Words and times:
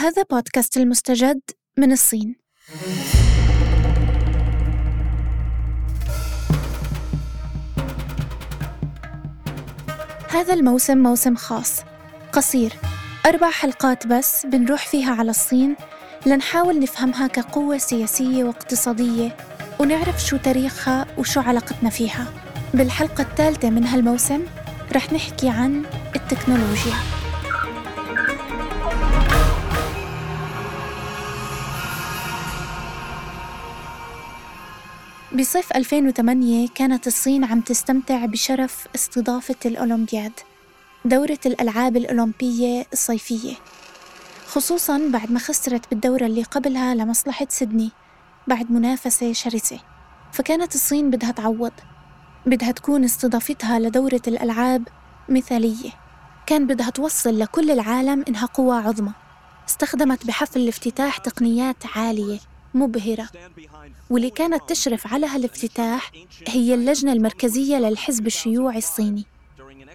هذا 0.00 0.22
بودكاست 0.30 0.76
المستجد 0.76 1.40
من 1.78 1.92
الصين. 1.92 2.36
هذا 10.28 10.54
الموسم 10.54 10.98
موسم 10.98 11.36
خاص 11.36 11.80
قصير 12.32 12.72
أربع 13.26 13.50
حلقات 13.50 14.06
بس 14.06 14.46
بنروح 14.46 14.86
فيها 14.86 15.14
على 15.14 15.30
الصين 15.30 15.76
لنحاول 16.26 16.80
نفهمها 16.80 17.26
كقوة 17.26 17.78
سياسية 17.78 18.44
واقتصادية 18.44 19.36
ونعرف 19.80 20.24
شو 20.24 20.36
تاريخها 20.36 21.06
وشو 21.18 21.40
علاقتنا 21.40 21.90
فيها. 21.90 22.26
بالحلقة 22.74 23.22
الثالثة 23.22 23.70
من 23.70 23.84
هالموسم 23.84 24.42
رح 24.92 25.12
نحكي 25.12 25.48
عن 25.48 25.84
التكنولوجيا. 26.16 27.19
بصيف 35.40 35.72
2008 35.76 36.68
كانت 36.74 37.06
الصين 37.06 37.44
عم 37.44 37.60
تستمتع 37.60 38.24
بشرف 38.24 38.86
استضافة 38.94 39.56
الأولمبياد 39.66 40.32
دورة 41.04 41.38
الألعاب 41.46 41.96
الأولمبية 41.96 42.86
الصيفية. 42.92 43.54
خصوصا 44.46 45.10
بعد 45.12 45.32
ما 45.32 45.38
خسرت 45.38 45.90
بالدورة 45.90 46.26
اللي 46.26 46.42
قبلها 46.42 46.94
لمصلحة 46.94 47.46
سيدني 47.48 47.90
بعد 48.46 48.70
منافسة 48.72 49.32
شرسة. 49.32 49.80
فكانت 50.32 50.74
الصين 50.74 51.10
بدها 51.10 51.30
تعوض 51.30 51.72
بدها 52.46 52.72
تكون 52.72 53.04
استضافتها 53.04 53.78
لدورة 53.78 54.22
الألعاب 54.26 54.88
مثالية. 55.28 55.90
كان 56.46 56.66
بدها 56.66 56.90
توصل 56.90 57.38
لكل 57.38 57.70
العالم 57.70 58.24
إنها 58.28 58.46
قوة 58.46 58.88
عظمى. 58.88 59.12
استخدمت 59.68 60.26
بحفل 60.26 60.60
الافتتاح 60.60 61.18
تقنيات 61.18 61.96
عالية. 61.96 62.49
مبهرة. 62.74 63.28
واللي 64.10 64.30
كانت 64.30 64.68
تشرف 64.68 65.12
على 65.12 65.26
هالافتتاح 65.26 66.12
هي 66.48 66.74
اللجنة 66.74 67.12
المركزية 67.12 67.76
للحزب 67.76 68.26
الشيوعي 68.26 68.78
الصيني. 68.78 69.24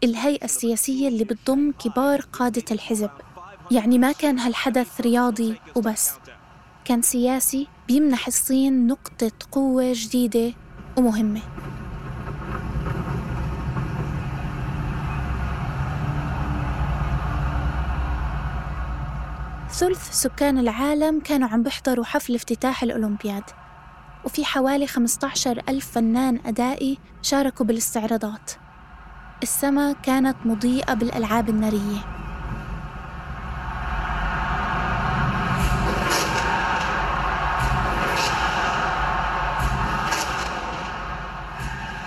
الهيئة 0.04 0.46
السياسية 0.46 1.08
اللي 1.08 1.24
بتضم 1.24 1.72
كبار 1.72 2.22
قادة 2.22 2.66
الحزب. 2.72 3.10
يعني 3.72 3.98
ما 3.98 4.12
كان 4.12 4.40
هالحدث 4.40 5.02
رياضي 5.02 5.56
وبس. 5.76 6.12
كان 6.86 7.02
سياسي 7.02 7.68
بيمنح 7.88 8.28
الصين 8.28 8.88
نقطة 8.88 9.32
قوة 9.52 9.92
جديدة 9.96 10.54
ومهمة. 10.98 11.42
ثلث 19.80 20.12
سكان 20.12 20.58
العالم 20.58 21.20
كانوا 21.20 21.50
عم 21.50 21.64
بيحضروا 21.64 22.06
حفل 22.06 22.36
افتتاح 22.36 22.84
الأولمبياد. 22.84 23.44
وفي 24.26 24.46
حوالي 24.46 24.88
15 24.88 25.64
ألف 25.70 25.92
فنان 25.92 26.40
أدائي 26.46 26.98
شاركوا 27.22 27.66
بالاستعراضات. 27.66 28.52
السماء 29.44 29.96
كانت 30.04 30.36
مضيئة 30.46 30.94
بالألعاب 30.94 31.50
النارية. 31.50 32.00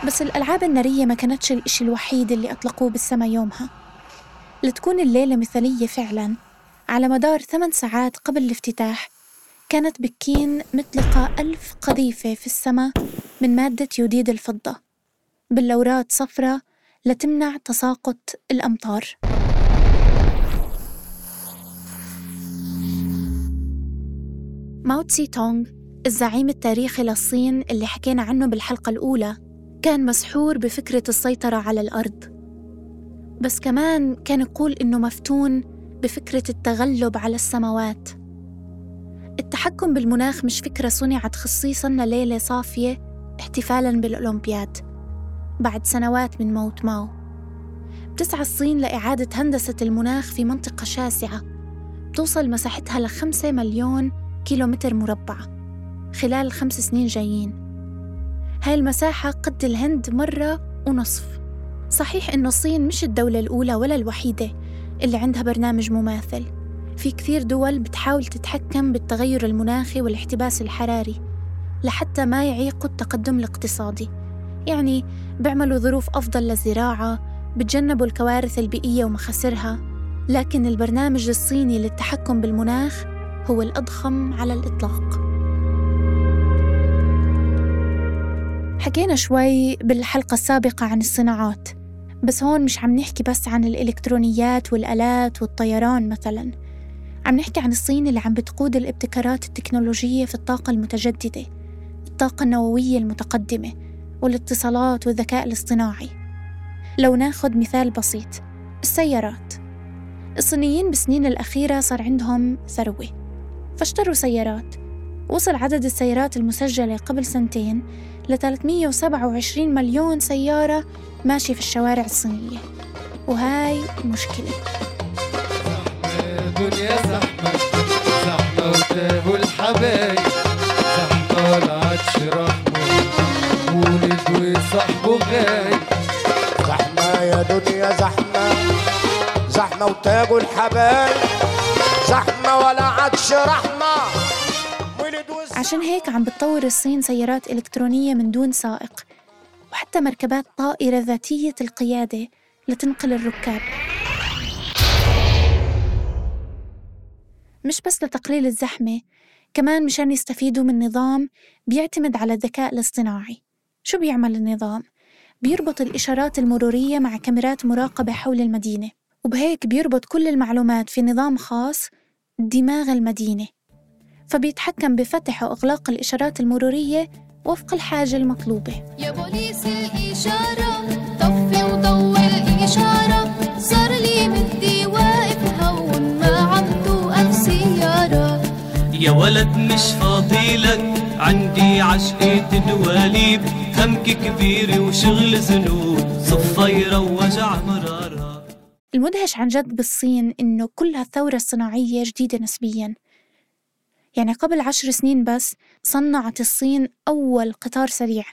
بس 0.07 0.23
الألعاب 0.23 0.63
النارية 0.63 1.07
ما 1.07 1.15
كانتش 1.15 1.53
الإشي 1.53 1.85
الوحيد 1.85 2.33
اللي 2.33 2.53
أطلقوه 2.53 2.91
بالسما 2.91 3.27
يومها. 3.27 3.69
لتكون 4.63 5.01
الليلة 5.01 5.37
مثالية 5.37 5.87
فعلاً 5.87 6.48
على 6.89 7.09
مدار 7.09 7.41
ثمان 7.41 7.71
ساعات 7.71 8.17
قبل 8.17 8.43
الافتتاح 8.43 9.11
كانت 9.69 10.03
بكين 10.03 10.63
متلقة 10.75 11.35
ألف 11.39 11.75
قذيفة 11.83 12.35
في 12.35 12.47
السماء 12.47 12.93
من 13.41 13.57
مادة 13.57 13.89
يوديد 13.99 14.31
الفضة. 14.31 14.77
بلورات 15.51 16.13
صفرة 16.13 16.61
لتمنع 17.07 17.57
تساقط 17.57 18.17
الأمطار. 18.51 19.05
ماو 24.85 25.03
تسي 25.03 25.27
تونغ 25.27 25.69
الزعيم 26.07 26.49
التاريخي 26.49 27.03
للصين 27.03 27.63
اللي 27.71 27.87
حكينا 27.87 28.23
عنه 28.23 28.47
بالحلقة 28.47 28.91
الأولى 28.91 29.37
كان 29.83 30.07
مسحور 30.07 30.59
بفكرة 30.59 31.03
السيطرة 31.09 31.57
على 31.57 31.81
الأرض. 31.81 32.25
بس 33.41 33.61
كمان 33.61 34.15
كان 34.15 34.41
يقول 34.41 34.73
إنه 34.73 34.99
مفتون 34.99 35.78
بفكرة 36.03 36.43
التغلب 36.49 37.17
على 37.17 37.35
السماوات. 37.35 38.09
التحكم 39.41 39.95
بالمناخ 39.95 40.45
مش 40.45 40.61
فكرة 40.61 40.89
صنعت 40.89 41.37
خصيصا 41.37 41.89
لليلة 41.89 42.39
صافية 42.39 42.99
احتفالا 43.41 44.01
بالأولمبياد. 44.01 44.77
بعد 45.61 45.87
سنوات 45.87 46.41
من 46.41 46.55
موت 46.55 46.85
ماو. 46.85 47.09
بتسعى 48.13 48.41
الصين 48.41 48.79
لإعادة 48.79 49.29
هندسة 49.35 49.75
المناخ 49.83 50.33
في 50.33 50.45
منطقة 50.45 50.85
شاسعة. 50.85 51.43
بتوصل 52.11 52.51
مساحتها 52.51 53.01
لخمسة 53.01 53.53
مليون 53.53 54.13
كيلومتر 54.45 54.95
مربع 54.95 55.37
خلال 56.15 56.47
الخمس 56.47 56.81
سنين 56.81 57.07
جايين. 57.07 57.53
هاي 58.63 58.75
المساحة 58.75 59.31
قد 59.31 59.65
الهند 59.65 60.11
مرة 60.11 60.61
ونصف. 60.89 61.41
صحيح 61.91 62.31
إنه 62.35 62.49
الصين 62.49 62.87
مش 62.87 63.05
الدولة 63.05 63.41
الأولى 63.41 63.75
ولا 63.75 63.95
الوحيدة 63.95 64.51
اللي 65.03 65.17
عندها 65.17 65.43
برنامج 65.43 65.93
مماثل. 65.93 66.45
في 66.97 67.11
كثير 67.11 67.43
دول 67.43 67.79
بتحاول 67.79 68.25
تتحكم 68.25 68.93
بالتغير 68.93 69.47
المناخي 69.47 70.03
والاحتباس 70.03 70.63
الحراري 70.63 71.21
لحتى 71.85 72.27
ما 72.27 72.45
يعيقوا 72.45 72.91
التقدم 72.91 73.39
الاقتصادي. 73.39 74.09
يعني 74.67 75.05
بيعملوا 75.41 75.79
ظروف 75.79 76.09
أفضل 76.15 76.43
للزراعة 76.43 77.19
بتجنبوا 77.57 78.07
الكوارث 78.07 78.59
البيئية 78.59 79.05
ومخاسرها. 79.05 79.79
لكن 80.29 80.67
البرنامج 80.67 81.29
الصيني 81.29 81.79
للتحكم 81.79 82.41
بالمناخ 82.41 83.05
هو 83.47 83.63
الأضخم 83.63 84.33
على 84.33 84.53
الإطلاق. 84.53 85.21
حكينا 88.81 89.15
شوي 89.15 89.77
بالحلقة 89.77 90.35
السابقة 90.35 90.87
عن 90.87 90.99
الصناعات. 90.99 91.69
بس 92.23 92.43
هون 92.43 92.65
مش 92.65 92.85
عم 92.85 92.97
نحكي 92.97 93.23
بس 93.23 93.49
عن 93.49 93.65
الإلكترونيات 93.65 94.73
والآلات 94.73 95.43
والطيران 95.43 96.09
مثلا. 96.09 96.51
عم 97.27 97.37
نحكي 97.37 97.61
عن 97.61 97.71
الصين 97.71 98.07
اللي 98.07 98.21
عم 98.25 98.35
بتقود 98.35 98.77
الابتكارات 98.77 99.45
التكنولوجية 99.45 100.25
في 100.25 100.35
الطاقة 100.35 100.71
المتجددة 100.71 101.47
الطاقة 102.09 102.43
النووية 102.43 102.99
المتقدمة 102.99 103.73
والاتصالات 104.23 105.07
والذكاء 105.07 105.47
الاصطناعي. 105.47 106.09
لو 106.99 107.15
ناخد 107.17 107.57
مثال 107.57 107.91
بسيط 107.91 108.43
السيارات. 108.83 109.55
الصينيين 110.39 110.91
بالسنين 110.91 111.27
الأخيرة 111.27 111.81
صار 111.81 112.03
عندهم 112.03 112.59
ثروة. 112.69 113.07
فاشتروا 113.77 114.15
سيارات. 114.15 114.75
وصل 115.29 115.55
عدد 115.55 115.85
السيارات 115.85 116.37
المسجلة 116.37 116.97
قبل 116.97 117.25
سنتين 117.25 117.83
ل 118.29 118.37
327 118.39 119.75
مليون 119.75 120.21
سيارة 120.21 120.85
ماشية 121.25 121.55
في 121.55 121.61
الشوارع 121.61 122.05
الصينية. 122.05 122.59
وهاي 123.27 123.81
مشكلة. 124.05 124.51
دنيا 126.59 126.97
زحمة 126.97 127.53
زحمة 128.27 128.71
وتابوا 128.71 129.37
الحبايب 129.37 130.19
زحمة 130.97 131.51
والعطش 131.51 132.17
رحمة 132.17 132.79
ولد 133.75 134.21
وصاحبه 134.57 135.19
غايب 135.33 135.81
زحمة 136.69 137.23
يا 137.23 137.43
دنيا 137.43 137.97
زحمة 137.97 138.55
زحمة 139.49 139.87
وتابوا 139.87 140.41
الحبايب 140.41 141.17
زحمة 142.09 142.57
ولا 142.59 142.83
عطش 142.83 143.33
رحمة. 143.33 144.18
عشان 145.59 145.81
هيك 145.81 146.09
عم 146.09 146.25
بتطور 146.25 146.63
الصين 146.63 147.03
سيارات 147.03 147.51
إلكترونية 147.51 148.15
من 148.15 148.31
دون 148.31 148.53
سائق 148.53 149.07
وحتى 149.73 150.01
مركبات 150.01 150.45
طائرة 150.57 150.99
ذاتية 150.99 151.55
القيادة 151.61 152.29
لتنقل 152.69 153.13
الركاب. 153.13 153.61
مش 157.65 157.81
بس 157.87 158.03
لتقليل 158.05 158.47
الزحمة 158.47 159.01
كمان 159.55 159.85
مشان 159.85 160.13
يستفيدوا 160.13 160.65
من 160.65 160.85
نظام 160.87 161.29
بيعتمد 161.67 162.17
على 162.17 162.35
الذكاء 162.35 162.75
الاصطناعي. 162.75 163.43
شو 163.83 163.99
بيعمل 163.99 164.37
النظام؟ 164.37 164.83
بيربط 165.43 165.81
الإشارات 165.81 166.39
المرورية 166.39 166.99
مع 166.99 167.17
كاميرات 167.17 167.67
مراقبة 167.67 168.13
حول 168.13 168.41
المدينة 168.41 168.91
وبهيك 169.25 169.67
بيربط 169.67 170.05
كل 170.05 170.29
المعلومات 170.29 170.91
في 170.91 171.03
نظام 171.03 171.37
خاص 171.37 171.89
دماغ 172.39 172.93
المدينة. 172.93 173.58
فبيتحكم 174.29 174.97
بفتح 174.97 175.43
وإغلاق 175.43 175.91
الإشارات 175.91 176.41
المرورية 176.41 177.11
وفق 177.45 177.75
الحاجة 177.75 178.17
المطلوبة. 178.17 178.73
يا 178.99 179.11
بوليس 179.11 179.67
الإشارة 179.67 180.89
طفي 181.21 181.65
وضوي 181.65 182.27
الإشارة. 182.27 183.35
صار 183.59 183.91
لي 183.91 184.29
بدي 184.29 184.87
واقف 184.87 185.63
هون 185.63 186.19
ما 186.21 186.37
عم 186.37 186.85
توقف 186.85 187.35
سيارة. 187.35 188.43
يا 188.93 189.11
ولد 189.11 189.49
مش 189.57 189.83
فاضيلك 190.01 191.03
عندي 191.19 191.81
عشقة 191.81 192.59
دواليب 192.69 193.41
همك 193.77 194.03
كبير 194.03 194.83
وشغل 194.83 195.37
ذنوب 195.37 195.99
صفيرة 196.25 196.99
ووجع 196.99 197.63
مرارها 197.63 198.45
المدهش 198.95 199.37
عن 199.39 199.49
جد 199.49 199.77
بالصين 199.77 200.35
إنه 200.41 200.69
كل 200.75 200.95
هالثورة 200.95 201.37
الصناعية 201.37 202.05
جديدة 202.05 202.39
نسبياً. 202.39 202.95
يعني 204.19 204.33
قبل 204.33 204.61
عشر 204.61 204.91
سنين 204.91 205.25
بس 205.25 205.55
صنعت 205.83 206.41
الصين 206.41 206.89
أول 207.09 207.53
قطار 207.53 207.89
سريع. 207.89 208.25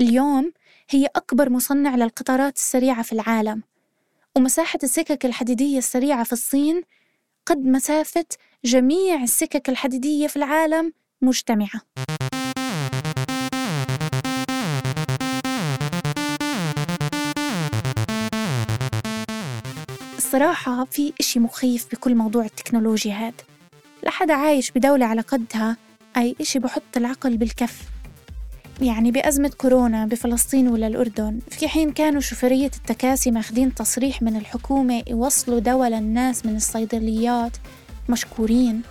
اليوم 0.00 0.52
هي 0.90 1.06
أكبر 1.16 1.50
مصنع 1.50 1.94
للقطارات 1.94 2.56
السريعة 2.56 3.02
في 3.02 3.12
العالم. 3.12 3.62
ومساحة 4.36 4.78
السكك 4.82 5.26
الحديدية 5.26 5.78
السريعة 5.78 6.24
في 6.24 6.32
الصين 6.32 6.82
قد 7.46 7.58
مسافة 7.58 8.24
جميع 8.64 9.22
السكك 9.22 9.68
الحديدية 9.68 10.26
في 10.26 10.36
العالم 10.36 10.92
مجتمعة. 11.22 11.80
الصراحة 20.16 20.84
في 20.84 21.12
إشي 21.20 21.40
مخيف 21.40 21.86
بكل 21.92 22.14
موضوع 22.14 22.44
التكنولوجيا 22.44 23.14
هاد 23.14 23.53
لحدا 24.06 24.34
عايش 24.34 24.70
بدولة 24.70 25.06
على 25.06 25.20
قدها 25.20 25.76
أي 26.16 26.36
إشي 26.40 26.58
بحط 26.58 26.96
العقل 26.96 27.36
بالكف. 27.36 27.82
يعني 28.82 29.10
بأزمة 29.10 29.48
كورونا 29.48 30.06
بفلسطين 30.06 30.68
ولا 30.68 30.86
الأردن 30.86 31.38
في 31.50 31.68
حين 31.68 31.92
كانوا 31.92 32.20
شوفيرية 32.20 32.70
التكاسي 32.76 33.30
ماخدين 33.30 33.74
تصريح 33.74 34.22
من 34.22 34.36
الحكومة 34.36 35.02
يوصلوا 35.10 35.58
دواء 35.58 35.88
للناس 35.88 36.46
من 36.46 36.56
الصيدليات 36.56 37.56
مشكورين. 38.08 38.82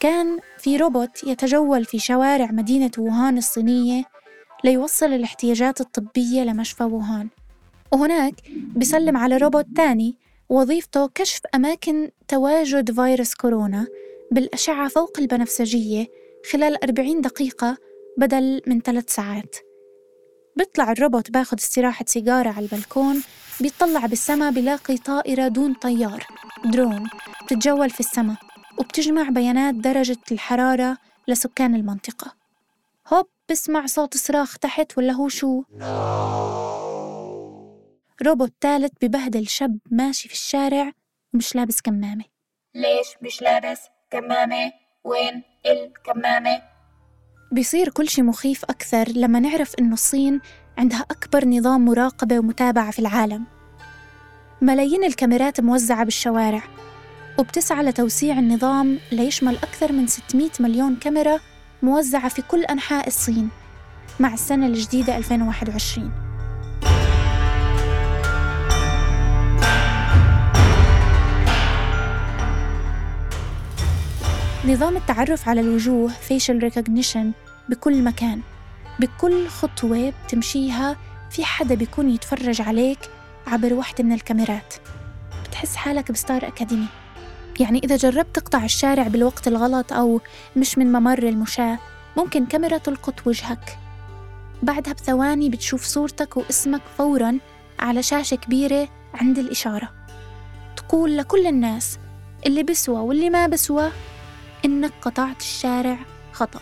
كان 0.00 0.38
في 0.58 0.76
روبوت 0.76 1.24
يتجول 1.24 1.84
في 1.84 1.98
شوارع 1.98 2.50
مدينة 2.50 2.90
ووهان 2.98 3.38
الصينية 3.38 4.04
ليوصل 4.64 5.06
الاحتياجات 5.06 5.80
الطبية 5.80 6.42
لمشفى 6.42 6.84
ووهان. 6.84 7.28
وهناك 7.92 8.34
بيسلم 8.76 9.16
على 9.16 9.36
روبوت 9.36 9.66
تاني 9.76 10.16
وظيفته 10.48 11.08
كشف 11.14 11.40
أماكن 11.54 12.10
تواجد 12.28 13.00
فيروس 13.00 13.34
كورونا 13.34 13.86
بالأشعة 14.30 14.88
فوق 14.88 15.18
البنفسجية 15.18 16.06
خلال 16.52 16.84
40 16.84 17.20
دقيقة 17.20 17.76
بدل 18.18 18.62
من 18.66 18.80
ثلاث 18.80 19.14
ساعات. 19.14 19.56
بيطلع 20.56 20.92
الروبوت 20.92 21.30
باخد 21.30 21.58
استراحة 21.58 22.04
سيجارة 22.08 22.48
على 22.48 22.64
البلكون 22.66 23.22
بيطلع 23.60 24.06
بالسما 24.06 24.50
بلاقي 24.50 24.96
طائرة 24.96 25.48
دون 25.48 25.74
طيار 25.74 26.26
درون 26.64 27.08
بتتجول 27.44 27.90
في 27.90 28.00
السما 28.00 28.36
وبتجمع 28.78 29.28
بيانات 29.28 29.74
درجة 29.74 30.16
الحرارة 30.32 30.98
لسكان 31.28 31.74
المنطقة. 31.74 32.34
هوب 33.12 33.26
بسمع 33.50 33.86
صوت 33.86 34.16
صراخ 34.16 34.58
تحت 34.58 34.98
ولا 34.98 35.12
هو 35.12 35.28
شو؟ 35.28 35.62
روبوت 38.26 38.52
ثالث 38.60 38.92
ببهدل 39.02 39.46
شاب 39.48 39.78
ماشي 39.90 40.28
في 40.28 40.34
الشارع 40.34 40.92
ومش 41.34 41.54
لابس 41.56 41.80
كمامة. 41.80 42.24
ليش 42.74 43.06
مش 43.22 43.42
لابس؟ 43.42 43.80
كمامة؟ 44.10 44.72
وين 45.04 45.42
الكمامة؟ 45.66 46.62
بيصير 47.52 47.88
كل 47.88 48.08
شي 48.08 48.22
مخيف 48.22 48.64
أكثر 48.64 49.08
لما 49.08 49.40
نعرف 49.40 49.74
إنه 49.78 49.92
الصين 49.94 50.40
عندها 50.78 51.06
أكبر 51.10 51.44
نظام 51.44 51.84
مراقبة 51.84 52.38
ومتابعة 52.38 52.90
في 52.90 52.98
العالم 52.98 53.44
ملايين 54.62 55.04
الكاميرات 55.04 55.60
موزعة 55.60 56.04
بالشوارع 56.04 56.62
وبتسعى 57.38 57.82
لتوسيع 57.82 58.38
النظام 58.38 58.98
ليشمل 59.12 59.56
أكثر 59.56 59.92
من 59.92 60.06
600 60.06 60.50
مليون 60.60 60.96
كاميرا 60.96 61.40
موزعة 61.82 62.28
في 62.28 62.42
كل 62.42 62.64
أنحاء 62.64 63.06
الصين 63.06 63.48
مع 64.20 64.34
السنة 64.34 64.66
الجديدة 64.66 65.16
2021 65.16 66.27
نظام 74.68 74.96
التعرف 74.96 75.48
على 75.48 75.60
الوجوه 75.60 76.10
facial 76.10 76.62
recognition 76.62 77.26
بكل 77.68 78.02
مكان. 78.02 78.40
بكل 79.00 79.48
خطوة 79.48 80.12
بتمشيها 80.26 80.96
في 81.30 81.44
حدا 81.44 81.74
بيكون 81.74 82.10
يتفرج 82.10 82.60
عليك 82.60 82.98
عبر 83.46 83.74
وحدة 83.74 84.04
من 84.04 84.12
الكاميرات. 84.12 84.74
بتحس 85.44 85.76
حالك 85.76 86.12
بستار 86.12 86.46
أكاديمي. 86.46 86.86
يعني 87.60 87.78
إذا 87.84 87.96
جربت 87.96 88.36
تقطع 88.36 88.64
الشارع 88.64 89.08
بالوقت 89.08 89.48
الغلط 89.48 89.92
أو 89.92 90.20
مش 90.56 90.78
من 90.78 90.92
ممر 90.92 91.22
المشاة 91.22 91.78
ممكن 92.16 92.46
كاميرا 92.46 92.78
تلقط 92.78 93.26
وجهك. 93.26 93.78
بعدها 94.62 94.92
بثواني 94.92 95.48
بتشوف 95.48 95.84
صورتك 95.84 96.36
واسمك 96.36 96.82
فوراً 96.98 97.38
على 97.78 98.02
شاشة 98.02 98.34
كبيرة 98.34 98.88
عند 99.14 99.38
الإشارة. 99.38 99.90
تقول 100.76 101.16
لكل 101.16 101.46
الناس 101.46 101.98
اللي 102.46 102.62
بسوى 102.62 103.00
واللي 103.00 103.30
ما 103.30 103.46
بسوى 103.46 103.90
إنك 104.64 104.92
قطعت 105.02 105.40
الشارع 105.40 105.98
خطأ. 106.32 106.60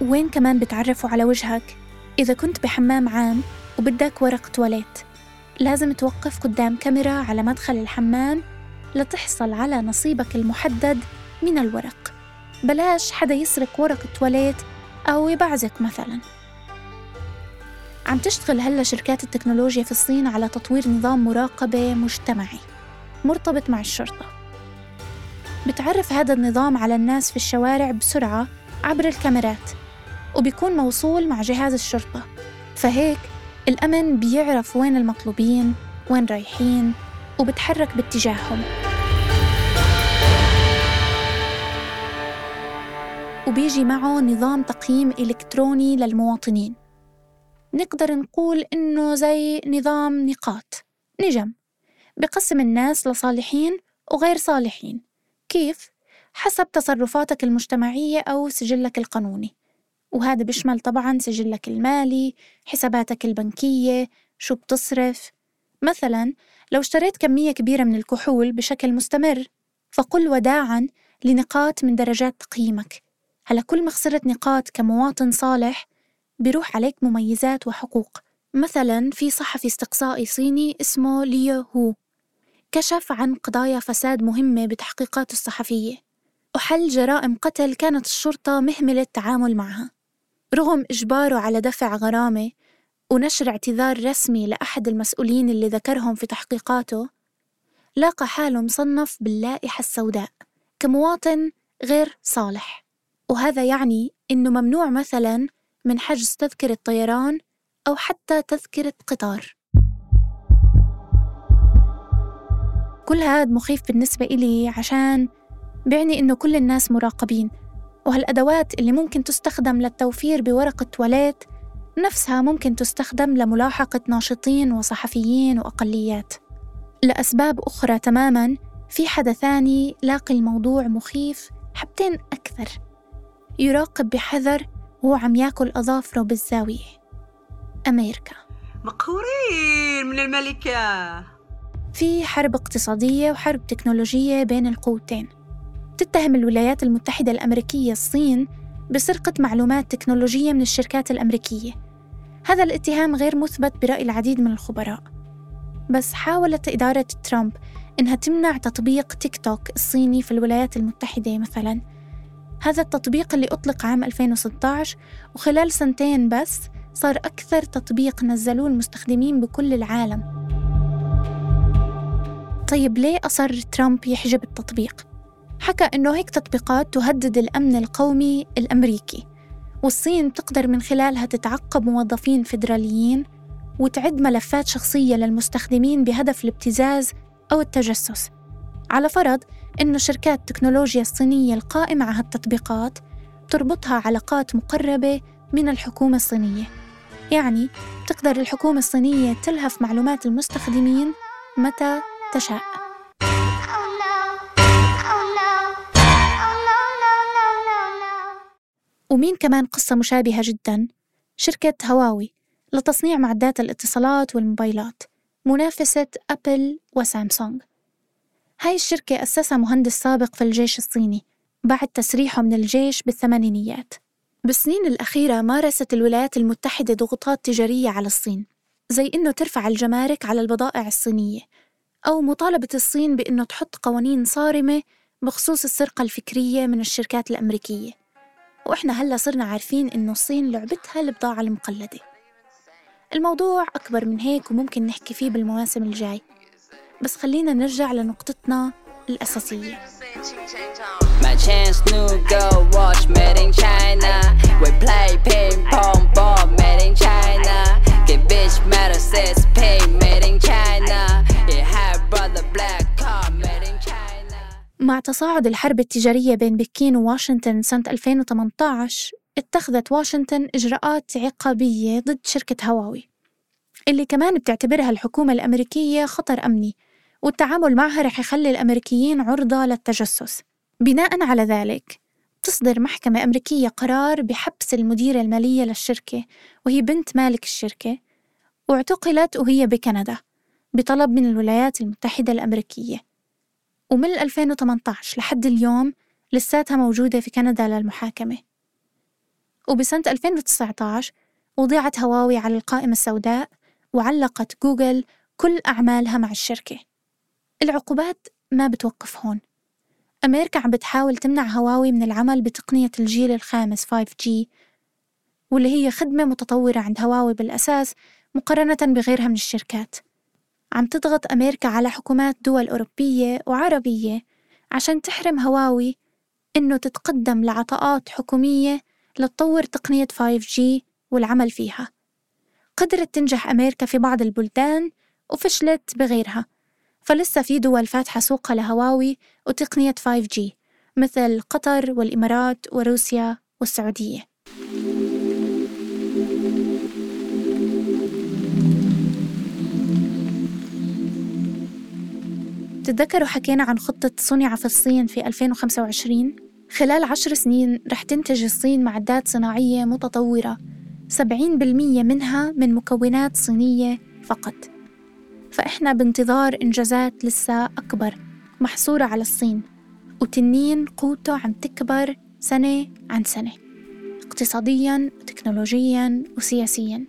وين 0.00 0.28
كمان 0.28 0.58
بتعرفوا 0.58 1.10
على 1.10 1.24
وجهك؟ 1.24 1.76
إذا 2.18 2.34
كنت 2.34 2.62
بحمام 2.62 3.08
عام 3.08 3.42
وبدك 3.78 4.22
ورق 4.22 4.48
تواليت 4.48 4.98
لازم 5.60 5.92
توقف 5.92 6.38
قدام 6.38 6.76
كاميرا 6.76 7.10
على 7.10 7.42
مدخل 7.42 7.76
الحمام 7.76 8.42
لتحصل 8.94 9.52
على 9.52 9.76
نصيبك 9.76 10.36
المحدد 10.36 10.98
من 11.42 11.58
الورق. 11.58 12.14
بلاش 12.64 13.12
حدا 13.12 13.34
يسرق 13.34 13.80
ورق 13.80 13.98
التواليت 14.04 14.56
أو 15.08 15.28
يبعزك 15.28 15.80
مثلا. 15.80 16.18
عم 18.06 18.18
تشتغل 18.18 18.60
هلأ 18.60 18.82
شركات 18.82 19.24
التكنولوجيا 19.24 19.84
في 19.84 19.90
الصين 19.90 20.26
على 20.26 20.48
تطوير 20.48 20.88
نظام 20.88 21.24
مراقبة 21.24 21.94
مجتمعي 21.94 22.58
مرتبط 23.24 23.70
مع 23.70 23.80
الشرطة. 23.80 24.31
بتعرف 25.66 26.12
هذا 26.12 26.34
النظام 26.34 26.76
على 26.76 26.94
الناس 26.94 27.30
في 27.30 27.36
الشوارع 27.36 27.90
بسرعة 27.90 28.46
عبر 28.84 29.04
الكاميرات 29.04 29.70
وبيكون 30.36 30.76
موصول 30.76 31.28
مع 31.28 31.42
جهاز 31.42 31.72
الشرطة. 31.72 32.22
فهيك 32.76 33.18
الأمن 33.68 34.16
بيعرف 34.16 34.76
وين 34.76 34.96
المطلوبين 34.96 35.74
وين 36.10 36.26
رايحين 36.26 36.92
وبتحرك 37.38 37.96
باتجاههم. 37.96 38.62
وبيجي 43.48 43.84
معه 43.84 44.20
نظام 44.20 44.62
تقييم 44.62 45.10
إلكتروني 45.10 45.96
للمواطنين. 45.96 46.74
نقدر 47.74 48.14
نقول 48.14 48.64
إنه 48.72 49.14
زي 49.14 49.60
نظام 49.66 50.26
نقاط 50.30 50.84
نجم 51.20 51.52
بقسم 52.16 52.60
الناس 52.60 53.06
لصالحين 53.06 53.76
وغير 54.12 54.36
صالحين. 54.36 55.11
كيف؟ 55.52 55.90
حسب 56.32 56.72
تصرفاتك 56.72 57.44
المجتمعية 57.44 58.20
أو 58.20 58.48
سجلك 58.48 58.98
القانوني. 58.98 59.56
وهذا 60.12 60.44
بيشمل 60.44 60.80
طبعا 60.80 61.18
سجلك 61.18 61.68
المالي 61.68 62.34
حساباتك 62.64 63.24
البنكية 63.24 64.08
شو 64.38 64.54
بتصرف. 64.54 65.30
مثلا 65.82 66.34
لو 66.72 66.80
اشتريت 66.80 67.16
كمية 67.16 67.52
كبيرة 67.52 67.84
من 67.84 67.94
الكحول 67.94 68.52
بشكل 68.52 68.92
مستمر 68.92 69.44
فقل 69.90 70.28
وداعا 70.28 70.86
لنقاط 71.24 71.84
من 71.84 71.94
درجات 71.94 72.34
تقييمك 72.40 73.02
هلا 73.46 73.62
كل 73.62 73.84
ما 73.84 73.90
خسرت 73.90 74.26
نقاط 74.26 74.70
كمواطن 74.70 75.30
صالح 75.30 75.86
بيروح 76.38 76.76
عليك 76.76 76.96
مميزات 77.02 77.66
وحقوق. 77.66 78.18
مثلا 78.54 79.10
في 79.12 79.30
صحفي 79.30 79.68
استقصائي 79.68 80.26
صيني 80.26 80.76
اسمه 80.80 81.24
ليو 81.24 81.64
هو. 81.76 81.94
كشف 82.72 83.12
عن 83.12 83.34
قضايا 83.34 83.80
فساد 83.80 84.22
مهمة 84.22 84.66
بتحقيقاته 84.66 85.32
الصحفية 85.32 85.96
وحل 86.54 86.88
جرائم 86.88 87.36
قتل 87.42 87.74
كانت 87.74 88.06
الشرطة 88.06 88.60
مهملة 88.60 89.00
التعامل 89.00 89.56
معها. 89.56 89.90
رغم 90.54 90.84
إجباره 90.90 91.36
على 91.38 91.60
دفع 91.60 91.96
غرامة 91.96 92.50
ونشر 93.10 93.48
اعتذار 93.48 94.04
رسمي 94.04 94.46
لأحد 94.46 94.88
المسؤولين 94.88 95.50
اللي 95.50 95.68
ذكرهم 95.68 96.14
في 96.14 96.26
تحقيقاته 96.26 97.08
لاقى 97.96 98.26
حاله 98.26 98.60
مصنف 98.60 99.16
باللائحة 99.20 99.80
السوداء 99.80 100.28
كمواطن 100.80 101.50
غير 101.84 102.18
صالح. 102.22 102.84
وهذا 103.28 103.64
يعني 103.64 104.12
إنه 104.30 104.50
ممنوع 104.50 104.90
مثلا 104.90 105.48
من 105.84 105.98
حجز 105.98 106.36
تذكرة 106.36 106.78
طيران 106.84 107.38
أو 107.88 107.96
حتى 107.96 108.42
تذكرة 108.42 108.94
قطار. 109.06 109.56
كل 113.06 113.18
هاد 113.18 113.50
مخيف 113.50 113.82
بالنسبة 113.88 114.26
إلي 114.26 114.68
عشان 114.68 115.28
بيعني 115.86 116.18
إنه 116.18 116.34
كل 116.34 116.56
الناس 116.56 116.90
مراقبين 116.90 117.50
وهالأدوات 118.06 118.74
اللي 118.78 118.92
ممكن 118.92 119.24
تستخدم 119.24 119.82
للتوفير 119.82 120.42
بورق 120.42 120.82
التواليت 120.82 121.44
نفسها 121.98 122.42
ممكن 122.42 122.76
تستخدم 122.76 123.36
لملاحقة 123.36 124.00
ناشطين 124.08 124.72
وصحفيين 124.72 125.58
وأقليات. 125.58 126.34
لأسباب 127.02 127.60
أخرى 127.60 127.98
تماماً 127.98 128.56
في 128.92 129.08
حدا 129.08 129.32
ثاني 129.32 129.96
لاقي 130.02 130.34
الموضوع 130.34 130.82
مخيف 130.82 131.50
حبتين 131.74 132.14
أكثر. 132.14 132.80
يراقب 133.58 134.08
بحذر 134.10 134.66
وهو 135.02 135.14
عم 135.14 135.36
ياكل 135.36 135.72
أظافره 135.76 136.22
بالزاوية. 136.22 137.02
أمريكا. 137.88 138.36
مقهورين 138.84 140.06
من 140.06 140.18
الملكة. 140.18 141.31
في 141.92 142.24
حرب 142.24 142.54
اقتصادية 142.54 143.30
وحرب 143.30 143.66
تكنولوجية 143.66 144.42
بين 144.42 144.66
القوتين. 144.66 145.28
تتهم 145.98 146.34
الولايات 146.34 146.82
المتحدة 146.82 147.32
الأمريكية 147.32 147.92
الصين 147.92 148.48
بسرقة 148.90 149.32
معلومات 149.38 149.90
تكنولوجية 149.90 150.52
من 150.52 150.60
الشركات 150.60 151.10
الأمريكية. 151.10 151.72
هذا 152.46 152.62
الاتهام 152.62 153.16
غير 153.16 153.36
مثبت 153.36 153.72
برأي 153.82 154.02
العديد 154.02 154.40
من 154.40 154.52
الخبراء. 154.52 155.00
بس 155.90 156.12
حاولت 156.12 156.68
إدارة 156.68 157.06
ترامب 157.22 157.52
إنها 158.00 158.14
تمنع 158.14 158.56
تطبيق 158.56 159.12
تيك 159.12 159.36
توك 159.36 159.70
الصيني 159.76 160.22
في 160.22 160.30
الولايات 160.30 160.76
المتحدة 160.76 161.38
مثلا. 161.38 161.80
هذا 162.62 162.82
التطبيق 162.82 163.34
اللي 163.34 163.46
أطلق 163.46 163.86
عام 163.86 164.04
2016 164.04 164.96
وخلال 165.34 165.72
سنتين 165.72 166.28
بس 166.28 166.60
صار 166.94 167.16
أكثر 167.16 167.62
تطبيق 167.62 168.24
نزلوه 168.24 168.66
المستخدمين 168.66 169.40
بكل 169.40 169.74
العالم. 169.74 170.41
طيب 172.72 172.98
ليه 172.98 173.18
أصر 173.24 173.60
ترامب 173.60 174.06
يحجب 174.06 174.44
التطبيق؟ 174.44 175.06
حكى 175.60 175.84
إنه 175.84 176.16
هيك 176.16 176.30
تطبيقات 176.30 176.94
تهدد 176.94 177.38
الأمن 177.38 177.76
القومي 177.76 178.46
الأمريكي 178.58 179.26
والصين 179.82 180.32
تقدر 180.32 180.68
من 180.68 180.82
خلالها 180.82 181.26
تتعقب 181.26 181.84
موظفين 181.84 182.42
فيدراليين 182.42 183.24
وتعد 183.78 184.20
ملفات 184.20 184.68
شخصية 184.68 185.16
للمستخدمين 185.16 186.04
بهدف 186.04 186.44
الابتزاز 186.44 187.12
أو 187.52 187.60
التجسس. 187.60 188.30
على 188.90 189.08
فرض 189.08 189.40
إنه 189.80 189.98
شركات 189.98 190.38
التكنولوجيا 190.38 191.00
الصينية 191.00 191.54
القائمة 191.54 192.04
على 192.04 192.18
هالتطبيقات 192.18 192.98
تربطها 193.50 194.02
علاقات 194.04 194.56
مقربة 194.56 195.20
من 195.52 195.68
الحكومة 195.68 196.16
الصينية. 196.16 196.64
يعني 197.30 197.68
تقدر 198.08 198.36
الحكومة 198.40 198.78
الصينية 198.78 199.34
تلهف 199.42 199.82
معلومات 199.82 200.26
المستخدمين 200.26 201.12
متى؟ 201.58 202.11
تشاء. 202.34 202.62
ومين 209.10 209.36
كمان 209.36 209.66
قصة 209.66 209.96
مشابهة 209.96 210.40
جدا؟ 210.44 210.88
شركة 211.36 211.74
هواوي 211.86 212.34
لتصنيع 212.72 213.16
معدات 213.16 213.60
الاتصالات 213.60 214.36
والموبايلات 214.36 215.02
منافسة 215.46 216.06
أبل 216.30 216.78
وسامسونج. 216.92 217.62
هاي 218.60 218.74
الشركة 218.74 219.22
أسسها 219.22 219.58
مهندس 219.58 220.00
سابق 220.00 220.34
في 220.36 220.44
الجيش 220.44 220.78
الصيني 220.78 221.24
بعد 221.64 221.88
تسريحه 221.88 222.42
من 222.42 222.52
الجيش 222.52 223.02
بالثمانينيات. 223.02 223.94
بالسنين 224.44 224.86
الأخيرة 224.86 225.40
مارست 225.40 225.92
الولايات 225.92 226.36
المتحدة 226.36 226.94
ضغوطات 226.94 227.44
تجارية 227.44 227.90
على 227.90 228.06
الصين 228.06 228.46
زي 228.90 229.10
إنه 229.14 229.30
ترفع 229.30 229.68
الجمارك 229.68 230.24
على 230.26 230.40
البضائع 230.40 230.86
الصينية. 230.86 231.40
أو 232.06 232.20
مطالبة 232.20 232.68
الصين 232.74 233.16
بإنه 233.16 233.44
تحط 233.44 233.76
قوانين 233.76 234.24
صارمة 234.24 234.82
بخصوص 235.22 235.64
السرقة 235.64 236.02
الفكرية 236.02 236.66
من 236.66 236.80
الشركات 236.80 237.30
الأمريكية. 237.30 237.92
وإحنا 238.66 239.02
هلأ 239.02 239.16
صرنا 239.16 239.44
عارفين 239.44 239.88
إنه 239.88 240.12
الصين 240.12 240.50
لعبتها 240.50 241.00
البضاعة 241.00 241.40
المقلدة. 241.40 241.98
الموضوع 243.14 243.62
أكبر 243.62 244.04
من 244.04 244.20
هيك 244.20 244.50
وممكن 244.50 244.86
نحكي 244.86 245.14
فيه 245.14 245.30
بالمواسم 245.30 245.82
الجاي. 245.82 246.20
بس 247.02 247.16
خلينا 247.16 247.52
نرجع 247.52 247.92
لنقطتنا 247.92 248.72
الأساسية. 249.08 249.78
China. 260.42 261.31
مع 264.82 265.00
تصاعد 265.00 265.46
الحرب 265.46 265.80
التجارية 265.80 266.34
بين 266.34 266.56
بكين 266.56 266.96
وواشنطن 266.96 267.62
سنة 267.62 267.82
2018 267.88 269.12
اتخذت 269.38 269.92
واشنطن 269.92 270.48
إجراءات 270.54 271.16
عقابية 271.16 272.00
ضد 272.00 272.18
شركة 272.24 272.66
هواوي 272.66 273.08
اللي 273.88 274.06
كمان 274.06 274.34
بتعتبرها 274.34 274.90
الحكومة 274.90 275.32
الأمريكية 275.32 276.06
خطر 276.06 276.46
أمني 276.46 276.76
والتعامل 277.22 277.74
معها 277.74 278.02
رح 278.02 278.18
يخلي 278.18 278.50
الأمريكيين 278.50 279.20
عرضة 279.20 279.66
للتجسس. 279.66 280.42
بناء 280.80 281.22
على 281.22 281.42
ذلك 281.42 282.00
تصدر 282.42 282.80
محكمة 282.80 283.24
أمريكية 283.24 283.68
قرار 283.68 284.22
بحبس 284.22 284.74
المديرة 284.74 285.20
المالية 285.20 285.64
للشركة 285.64 286.24
وهي 286.66 286.82
بنت 286.82 287.16
مالك 287.16 287.44
الشركة 287.44 287.98
واعتقلت 288.68 289.36
وهي 289.36 289.66
بكندا 289.66 290.16
بطلب 290.74 291.10
من 291.10 291.26
الولايات 291.26 291.80
المتحدة 291.80 292.32
الأمريكية. 292.32 293.11
ومن 293.92 294.10
2018 294.18 295.18
لحد 295.18 295.46
اليوم 295.46 295.92
لساتها 296.32 296.76
موجودة 296.76 297.20
في 297.20 297.30
كندا 297.30 297.68
للمحاكمة. 297.68 298.38
وبسنة 299.68 300.02
2019 300.06 301.12
وضعت 301.56 302.00
هواوي 302.00 302.36
على 302.36 302.56
القائمة 302.56 302.92
السوداء 302.92 303.48
وعلقت 303.92 304.62
جوجل 304.62 305.04
كل 305.36 305.60
أعمالها 305.66 306.18
مع 306.18 306.30
الشركة. 306.30 306.78
العقوبات 307.62 308.26
ما 308.52 308.66
بتوقف 308.66 309.26
هون. 309.26 309.40
أمريكا 310.24 310.60
عم 310.60 310.70
بتحاول 310.70 311.16
تمنع 311.16 311.42
هواوي 311.46 311.92
من 311.92 312.02
العمل 312.02 312.42
بتقنية 312.42 312.90
الجيل 313.00 313.30
الخامس 313.30 313.84
5G 313.84 314.30
واللي 315.50 315.68
هي 315.68 315.90
خدمة 315.90 316.24
متطورة 316.24 316.78
عند 316.78 317.00
هواوي 317.00 317.34
بالأساس 317.34 317.94
مقارنة 318.34 318.76
بغيرها 318.82 319.28
من 319.28 319.34
الشركات. 319.34 319.96
عم 320.72 320.86
تضغط 320.86 321.32
أمريكا 321.32 321.68
على 321.68 321.90
حكومات 321.90 322.36
دول 322.40 322.68
أوروبية 322.68 323.38
وعربية 323.46 324.22
عشان 324.72 325.02
تحرم 325.02 325.40
هواوي 325.40 325.96
إنه 326.56 326.76
تتقدم 326.76 327.44
لعطاءات 327.44 328.08
حكومية 328.08 328.80
لتطور 329.18 329.62
تقنية 329.62 330.08
5G 330.12 330.60
والعمل 331.10 331.50
فيها. 331.50 331.88
قدرت 332.76 333.14
تنجح 333.14 333.48
أمريكا 333.48 333.86
في 333.86 333.98
بعض 333.98 334.22
البلدان 334.22 334.90
وفشلت 335.32 335.98
بغيرها 335.98 336.46
فلسه 337.02 337.42
في 337.42 337.58
دول 337.58 337.86
فاتحة 337.86 338.20
سوقها 338.20 338.54
لهواوي 338.54 339.18
وتقنية 339.46 339.94
5G 340.00 340.40
مثل 340.96 341.40
قطر 341.40 341.90
والإمارات 341.90 342.66
وروسيا 342.72 343.38
والسعودية. 343.60 344.31
تتذكروا 352.84 353.26
حكينا 353.26 353.64
عن 353.64 353.78
خطة 353.78 354.10
صنع 354.18 354.54
في 354.54 354.64
الصين 354.64 355.06
في 355.06 355.26
2025 355.26 356.36
خلال 356.70 357.04
عشر 357.04 357.34
سنين 357.34 357.78
رح 357.92 358.02
تنتج 358.02 358.44
الصين 358.44 358.84
معدات 358.84 359.28
صناعية 359.28 359.84
متطورة 359.84 360.58
70% 361.08 361.22
منها 362.02 362.52
من 362.56 362.74
مكونات 362.74 363.36
صينية 363.36 363.98
فقط. 364.22 364.54
فإحنا 365.52 365.92
بانتظار 365.92 366.56
إنجازات 366.62 367.24
لسه 367.24 367.64
أكبر 367.64 368.14
محصورة 368.60 369.04
على 369.04 369.22
الصين 369.22 369.62
وتنين 370.20 370.84
قوته 370.84 371.38
عم 371.38 371.52
تكبر 371.52 372.16
سنة 372.40 372.86
عن 373.10 373.24
سنة 373.24 373.52
اقتصادياً 374.26 375.10
وتكنولوجياً 375.20 376.22
وسياسياً. 376.36 377.06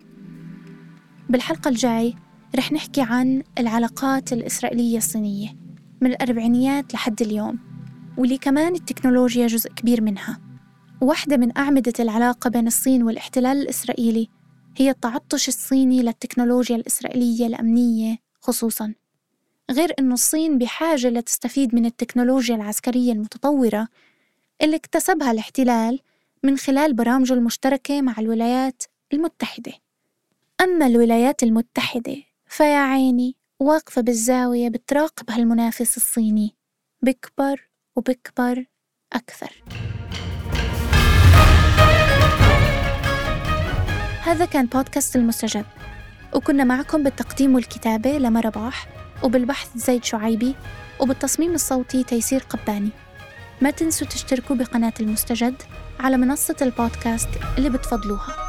بالحلقة 1.29 1.69
الجاي 1.69 2.13
رح 2.55 2.71
نحكي 2.71 3.01
عن 3.01 3.43
العلاقات 3.59 4.33
الإسرائيلية 4.33 4.97
الصينية. 4.97 5.62
من 6.03 6.11
الأربعينيات 6.11 6.93
لحد 6.93 7.21
اليوم 7.21 7.59
واللي 8.17 8.37
كمان 8.37 8.75
التكنولوجيا 8.75 9.47
جزء 9.47 9.69
كبير 9.69 10.01
منها. 10.01 10.39
واحدة 11.01 11.37
من 11.37 11.57
أعمدة 11.57 11.93
العلاقة 11.99 12.49
بين 12.49 12.67
الصين 12.67 13.03
والاحتلال 13.03 13.57
الإسرائيلي 13.61 14.29
هي 14.77 14.89
التعطش 14.89 15.47
الصيني 15.47 16.03
للتكنولوجيا 16.03 16.75
الإسرائيلية 16.75 17.47
الأمنية 17.47 18.17
خصوصاً. 18.41 18.93
غير 19.71 19.93
أنه 19.99 20.13
الصين 20.13 20.57
بحاجة 20.57 21.09
لتستفيد 21.09 21.75
من 21.75 21.85
التكنولوجيا 21.85 22.55
العسكرية 22.55 23.11
المتطورة 23.11 23.87
اللي 24.61 24.75
اكتسبها 24.75 25.31
الاحتلال 25.31 25.99
من 26.43 26.57
خلال 26.57 26.93
برامجه 26.93 27.33
المشتركة 27.33 28.01
مع 28.01 28.15
الولايات 28.17 28.83
المتحدة. 29.13 29.73
أما 30.61 30.85
الولايات 30.87 31.43
المتحدة 31.43 32.15
فيا 32.47 32.77
عيني 32.77 33.35
واقفة 33.61 34.01
بالزاوية 34.01 34.69
بتراقب 34.69 35.31
هالمنافس 35.31 35.97
الصيني. 35.97 36.55
بكبر 37.03 37.69
وبكبر 37.97 38.65
أكثر. 39.13 39.63
هذا 44.23 44.45
كان 44.45 44.65
بودكاست 44.65 45.15
المستجد. 45.15 45.65
وكنا 46.35 46.63
معكم 46.63 47.03
بالتقديم 47.03 47.55
والكتابة 47.55 48.17
لما 48.17 48.39
رباح 48.39 48.87
وبالبحث 49.23 49.77
زيد 49.77 50.03
شعيبي 50.03 50.55
وبالتصميم 50.99 51.53
الصوتي 51.53 52.03
تيسير 52.03 52.43
قباني. 52.43 52.89
ما 53.61 53.71
تنسوا 53.71 54.07
تشتركوا 54.07 54.55
بقناة 54.55 54.93
المستجد 54.99 55.61
على 55.99 56.17
منصة 56.17 56.55
البودكاست 56.61 57.29
اللي 57.57 57.69
بتفضلوها. 57.69 58.42